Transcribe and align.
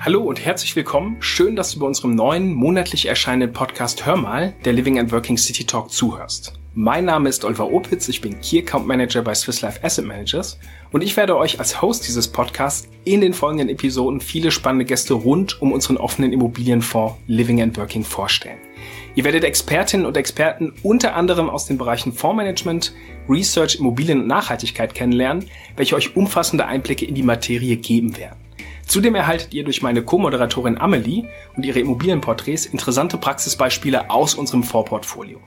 Hallo 0.00 0.22
und 0.22 0.44
herzlich 0.44 0.76
willkommen. 0.76 1.16
Schön, 1.18 1.56
dass 1.56 1.72
du 1.72 1.80
bei 1.80 1.86
unserem 1.86 2.14
neuen 2.14 2.54
monatlich 2.54 3.06
erscheinenden 3.06 3.52
Podcast 3.52 4.06
Hör 4.06 4.14
mal, 4.14 4.54
der 4.64 4.72
Living 4.72 4.96
and 5.00 5.10
Working 5.10 5.36
City 5.36 5.64
Talk 5.64 5.90
zuhörst. 5.90 6.52
Mein 6.74 7.04
Name 7.04 7.28
ist 7.28 7.44
Oliver 7.44 7.72
Opitz, 7.72 8.08
ich 8.08 8.20
bin 8.20 8.40
Key 8.40 8.60
Account 8.60 8.86
Manager 8.86 9.22
bei 9.22 9.34
Swiss 9.34 9.60
Life 9.60 9.82
Asset 9.82 10.06
Managers 10.06 10.56
und 10.92 11.02
ich 11.02 11.16
werde 11.16 11.36
euch 11.36 11.58
als 11.58 11.82
Host 11.82 12.06
dieses 12.06 12.28
Podcasts 12.28 12.88
in 13.02 13.20
den 13.20 13.32
folgenden 13.32 13.68
Episoden 13.70 14.20
viele 14.20 14.52
spannende 14.52 14.84
Gäste 14.84 15.14
rund 15.14 15.60
um 15.60 15.72
unseren 15.72 15.96
offenen 15.96 16.32
Immobilienfonds 16.32 17.16
Living 17.26 17.60
and 17.60 17.76
Working 17.76 18.04
vorstellen. 18.04 18.58
Ihr 19.16 19.24
werdet 19.24 19.42
Expertinnen 19.42 20.06
und 20.06 20.16
Experten 20.16 20.74
unter 20.84 21.16
anderem 21.16 21.50
aus 21.50 21.66
den 21.66 21.76
Bereichen 21.76 22.12
Fondsmanagement, 22.12 22.94
Research, 23.28 23.80
Immobilien 23.80 24.20
und 24.20 24.28
Nachhaltigkeit 24.28 24.94
kennenlernen, 24.94 25.46
welche 25.76 25.96
euch 25.96 26.14
umfassende 26.14 26.66
Einblicke 26.66 27.04
in 27.04 27.16
die 27.16 27.24
Materie 27.24 27.76
geben 27.76 28.16
werden. 28.16 28.47
Zudem 28.88 29.14
erhaltet 29.14 29.52
ihr 29.52 29.64
durch 29.64 29.82
meine 29.82 30.02
Co-Moderatorin 30.02 30.78
Amelie 30.78 31.28
und 31.54 31.66
ihre 31.66 31.78
Immobilienporträts 31.78 32.64
interessante 32.64 33.18
Praxisbeispiele 33.18 34.08
aus 34.08 34.34
unserem 34.34 34.62
Vorportfolio. 34.62 35.40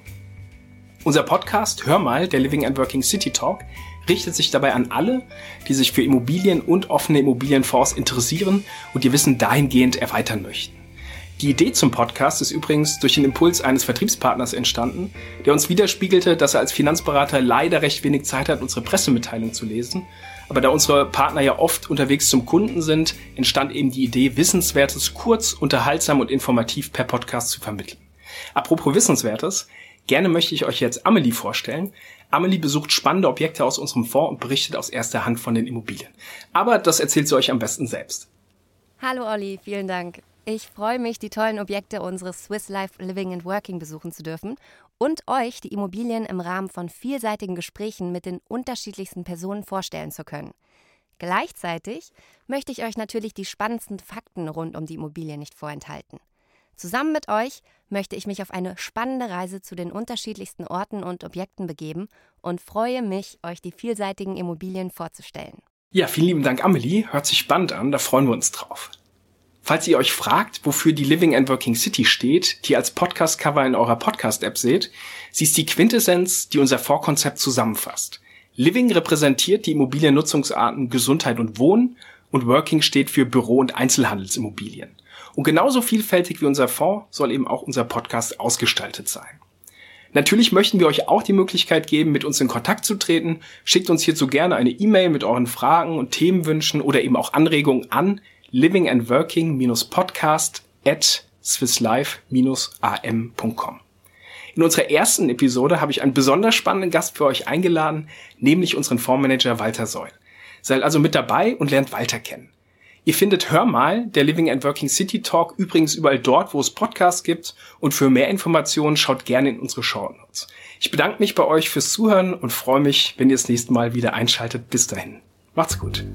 Unser 1.04 1.23
Podcast 1.23 1.88
Hör 1.88 1.98
mal, 1.98 2.27
der 2.27 2.40
Living 2.40 2.68
and 2.68 2.77
Working 2.77 3.02
City 3.02 3.32
Talk, 3.32 3.62
richtet 4.08 4.35
sich 4.35 4.52
dabei 4.52 4.73
an 4.73 4.91
alle, 4.91 5.23
die 5.68 5.73
sich 5.73 5.91
für 5.91 6.04
Immobilien 6.04 6.62
und 6.62 6.91
offene 6.91 7.18
Immobilienfonds 7.18 7.94
interessieren 7.94 8.63
und 8.94 9.05
ihr 9.05 9.12
Wissen 9.12 9.40
dahingehend 9.40 9.96
erweitern 9.96 10.44
möchten. 10.44 10.80
Die 11.41 11.50
Idee 11.50 11.72
zum 11.72 11.91
Podcast 11.91 12.41
ist 12.41 12.52
übrigens 12.52 13.00
durch 13.00 13.16
den 13.16 13.26
Impuls 13.26 13.62
eines 13.62 13.84
Vertriebspartners 13.84 14.54
entstanden, 14.54 15.12
der 15.45 15.54
uns 15.54 15.70
widerspiegelte, 15.70 16.38
dass 16.38 16.54
er 16.54 16.59
als 16.59 16.72
Finanzberater 16.72 17.41
leider 17.41 17.82
recht 17.82 18.04
wenig 18.04 18.26
Zeit 18.26 18.48
hat, 18.48 18.62
unsere 18.62 18.82
Pressemitteilung 18.82 19.52
zu 19.52 19.66
lesen 19.66 20.05
aber 20.51 20.60
da 20.60 20.68
unsere 20.68 21.05
Partner 21.05 21.40
ja 21.40 21.57
oft 21.60 21.90
unterwegs 21.90 22.27
zum 22.27 22.46
Kunden 22.46 22.82
sind, 22.82 23.16
entstand 23.38 23.71
eben 23.71 23.90
die 23.90 24.04
Idee, 24.04 24.35
Wissenswertes 24.35 25.13
kurz, 25.13 25.54
unterhaltsam 25.54 26.20
und 26.20 26.29
informativ 26.29 26.91
per 26.91 27.05
Podcast 27.05 27.51
zu 27.51 27.62
vermitteln. 27.62 28.01
Apropos 28.54 28.94
Wissenswertes, 28.94 29.70
gerne 30.07 30.27
möchte 30.27 30.54
ich 30.54 30.66
euch 30.66 30.82
jetzt 30.82 31.05
Amelie 31.05 31.32
vorstellen. 31.32 31.94
Amelie 32.32 32.60
besucht 32.60 32.91
spannende 32.91 33.29
Objekte 33.29 33.63
aus 33.63 33.77
unserem 33.77 34.04
Fonds 34.04 34.32
und 34.32 34.40
berichtet 34.41 34.76
aus 34.76 34.90
erster 34.90 35.23
Hand 35.23 35.40
von 35.40 35.55
den 35.55 35.68
Immobilien. 35.68 36.12
Aber 36.51 36.79
das 36.79 36.99
erzählt 36.99 37.29
sie 37.29 37.35
euch 37.38 37.49
am 37.49 37.60
besten 37.60 37.88
selbst. 37.88 38.27
Hallo 39.01 39.26
Olli, 39.26 39.57
vielen 39.63 39.88
Dank. 39.88 40.21
Ich 40.54 40.68
freue 40.68 40.99
mich, 40.99 41.18
die 41.18 41.30
tollen 41.30 41.60
Objekte 41.60 42.02
unseres 42.02 42.44
Swiss 42.44 42.68
Life 42.68 43.02
Living 43.02 43.32
and 43.32 43.46
Working 43.46 43.80
besuchen 43.80 44.12
zu 44.12 44.21
dürfen 44.21 44.57
und 44.98 45.21
euch 45.26 45.62
die 45.62 45.70
Immobilien 45.70 46.26
im 46.26 46.41
Rahmen 46.41 46.68
von 46.68 46.90
vielseitigen 46.90 47.55
Gesprächen 47.55 48.12
mit 48.12 48.26
den 48.26 48.41
unterschiedlichsten 48.49 49.24
Personen 49.24 49.63
vorstellen 49.63 50.12
zu 50.12 50.26
können. 50.26 50.52
Gleichzeitig 51.20 52.12
möchte 52.48 52.74
ich 52.74 52.84
euch 52.84 52.98
natürlich 52.98 53.34
die 53.34 53.46
spannendsten 53.46 53.99
Fakten 53.99 54.49
rund 54.49 54.76
um 54.76 54.85
die 54.85 54.96
Immobilien 54.96 55.40
nicht 55.40 55.55
vorenthalten. 55.55 56.20
Zusammen 56.76 57.13
mit 57.13 57.29
euch 57.29 57.62
möchte 57.88 58.18
ich 58.18 58.27
mich 58.27 58.41
auf 58.41 58.52
eine 58.52 58.77
spannende 58.77 59.29
Reise 59.29 59.62
zu 59.62 59.76
den 59.76 59.90
unterschiedlichsten 59.90 60.68
Orten 60.68 61.02
und 61.02 61.24
Objekten 61.24 61.66
begeben 61.66 62.10
und 62.41 62.60
freue 62.60 63.02
mich, 63.02 63.40
euch 63.41 63.62
die 63.62 63.72
vielseitigen 63.72 64.35
Immobilien 64.35 64.91
vorzustellen. 64.91 65.59
Ja, 65.91 66.07
vielen 66.07 66.28
lieben 66.28 66.44
Dank, 66.44 66.62
Amelie. 66.62 67.06
Hört 67.09 67.25
sich 67.25 67.38
spannend 67.38 67.72
an, 67.72 67.94
da 67.94 68.00
freuen 68.00 68.25
wir 68.25 68.34
uns 68.34 68.52
drauf. 68.52 68.91
Falls 69.63 69.88
ihr 69.88 69.97
euch 69.97 70.12
fragt, 70.12 70.62
wofür 70.63 70.91
die 70.91 71.03
Living 71.03 71.35
and 71.35 71.47
Working 71.47 71.75
City 71.75 72.03
steht, 72.03 72.67
die 72.67 72.75
als 72.75 72.91
Podcast-Cover 72.91 73.66
in 73.66 73.75
eurer 73.75 73.95
Podcast-App 73.95 74.57
seht, 74.57 74.91
sie 75.31 75.44
ist 75.44 75.56
die 75.56 75.67
Quintessenz, 75.67 76.50
die 76.50 76.57
unser 76.57 76.79
Vorkonzept 76.79 77.38
zusammenfasst. 77.38 78.22
Living 78.56 78.91
repräsentiert 78.91 79.67
die 79.67 79.72
Immobiliennutzungsarten 79.72 80.89
Gesundheit 80.89 81.39
und 81.39 81.59
Wohnen 81.59 81.95
und 82.31 82.47
Working 82.47 82.81
steht 82.81 83.09
für 83.12 83.25
Büro- 83.25 83.59
und 83.59 83.75
Einzelhandelsimmobilien. 83.75 84.95
Und 85.35 85.44
genauso 85.44 85.81
vielfältig 85.81 86.41
wie 86.41 86.45
unser 86.45 86.67
Fonds 86.67 87.05
soll 87.16 87.31
eben 87.31 87.47
auch 87.47 87.61
unser 87.61 87.83
Podcast 87.83 88.39
ausgestaltet 88.39 89.07
sein. 89.07 89.39
Natürlich 90.13 90.51
möchten 90.51 90.79
wir 90.79 90.88
euch 90.88 91.07
auch 91.07 91.23
die 91.23 91.33
Möglichkeit 91.33 91.88
geben, 91.88 92.11
mit 92.11 92.25
uns 92.25 92.41
in 92.41 92.50
Kontakt 92.50 92.83
zu 92.83 92.95
treten. 92.95 93.39
Schickt 93.63 93.89
uns 93.89 94.03
hierzu 94.03 94.27
gerne 94.27 94.55
eine 94.55 94.71
E-Mail 94.71 95.09
mit 95.09 95.23
euren 95.23 95.47
Fragen 95.47 95.97
und 95.97 96.11
Themenwünschen 96.11 96.81
oder 96.81 97.01
eben 97.01 97.16
auch 97.16 97.31
Anregungen 97.31 97.89
an 97.91 98.19
living 98.51 98.89
and 98.89 99.09
working-podcast 99.09 100.62
at 100.85 101.23
swisslife-am.com. 101.44 103.79
In 104.56 104.63
unserer 104.63 104.91
ersten 104.91 105.29
Episode 105.29 105.79
habe 105.79 105.91
ich 105.91 106.01
einen 106.01 106.13
besonders 106.13 106.56
spannenden 106.56 106.91
Gast 106.91 107.17
für 107.17 107.25
euch 107.25 107.47
eingeladen, 107.47 108.09
nämlich 108.38 108.75
unseren 108.75 109.00
Fondsmanager 109.00 109.59
Walter 109.59 109.85
Seul. 109.85 110.09
Seid 110.62 110.84
also 110.84 111.00
mit 111.00 111.16
dabei 111.16 111.56
und 111.56 111.72
lernt 111.72 111.91
Walter 111.91 112.19
kennen. 112.19 112.50
Ihr 113.03 113.16
findet 113.16 113.50
Hör 113.50 113.66
mal, 113.66 114.06
der 114.07 114.23
Living 114.23 114.51
and 114.51 114.63
Working 114.63 114.88
City 114.88 115.23
Talk, 115.23 115.56
übrigens 115.57 115.95
überall 115.95 116.19
dort, 116.19 116.53
wo 116.53 116.59
es 116.59 116.69
Podcasts 116.69 117.23
gibt. 117.23 117.56
Und 117.79 117.95
für 117.95 118.12
mehr 118.12 118.28
Informationen 118.28 118.95
schaut 118.95 119.25
gerne 119.25 119.50
in 119.50 119.59
unsere 119.59 119.81
Show 119.81 120.13
Notes. 120.19 120.47
Ich 120.79 120.91
bedanke 120.91 121.18
mich 121.19 121.33
bei 121.33 121.45
euch 121.45 121.69
fürs 121.69 121.91
Zuhören 121.91 122.33
und 122.33 122.51
freue 122.51 122.79
mich, 122.79 123.16
wenn 123.18 123.29
ihr 123.29 123.35
das 123.35 123.50
nächste 123.50 123.73
Mal 123.73 123.95
wieder 123.95 124.13
einschaltet. 124.13 124.69
Bis 124.69 124.85
dahin. 124.85 125.22
Macht's 125.56 125.79
gut. 125.79 126.06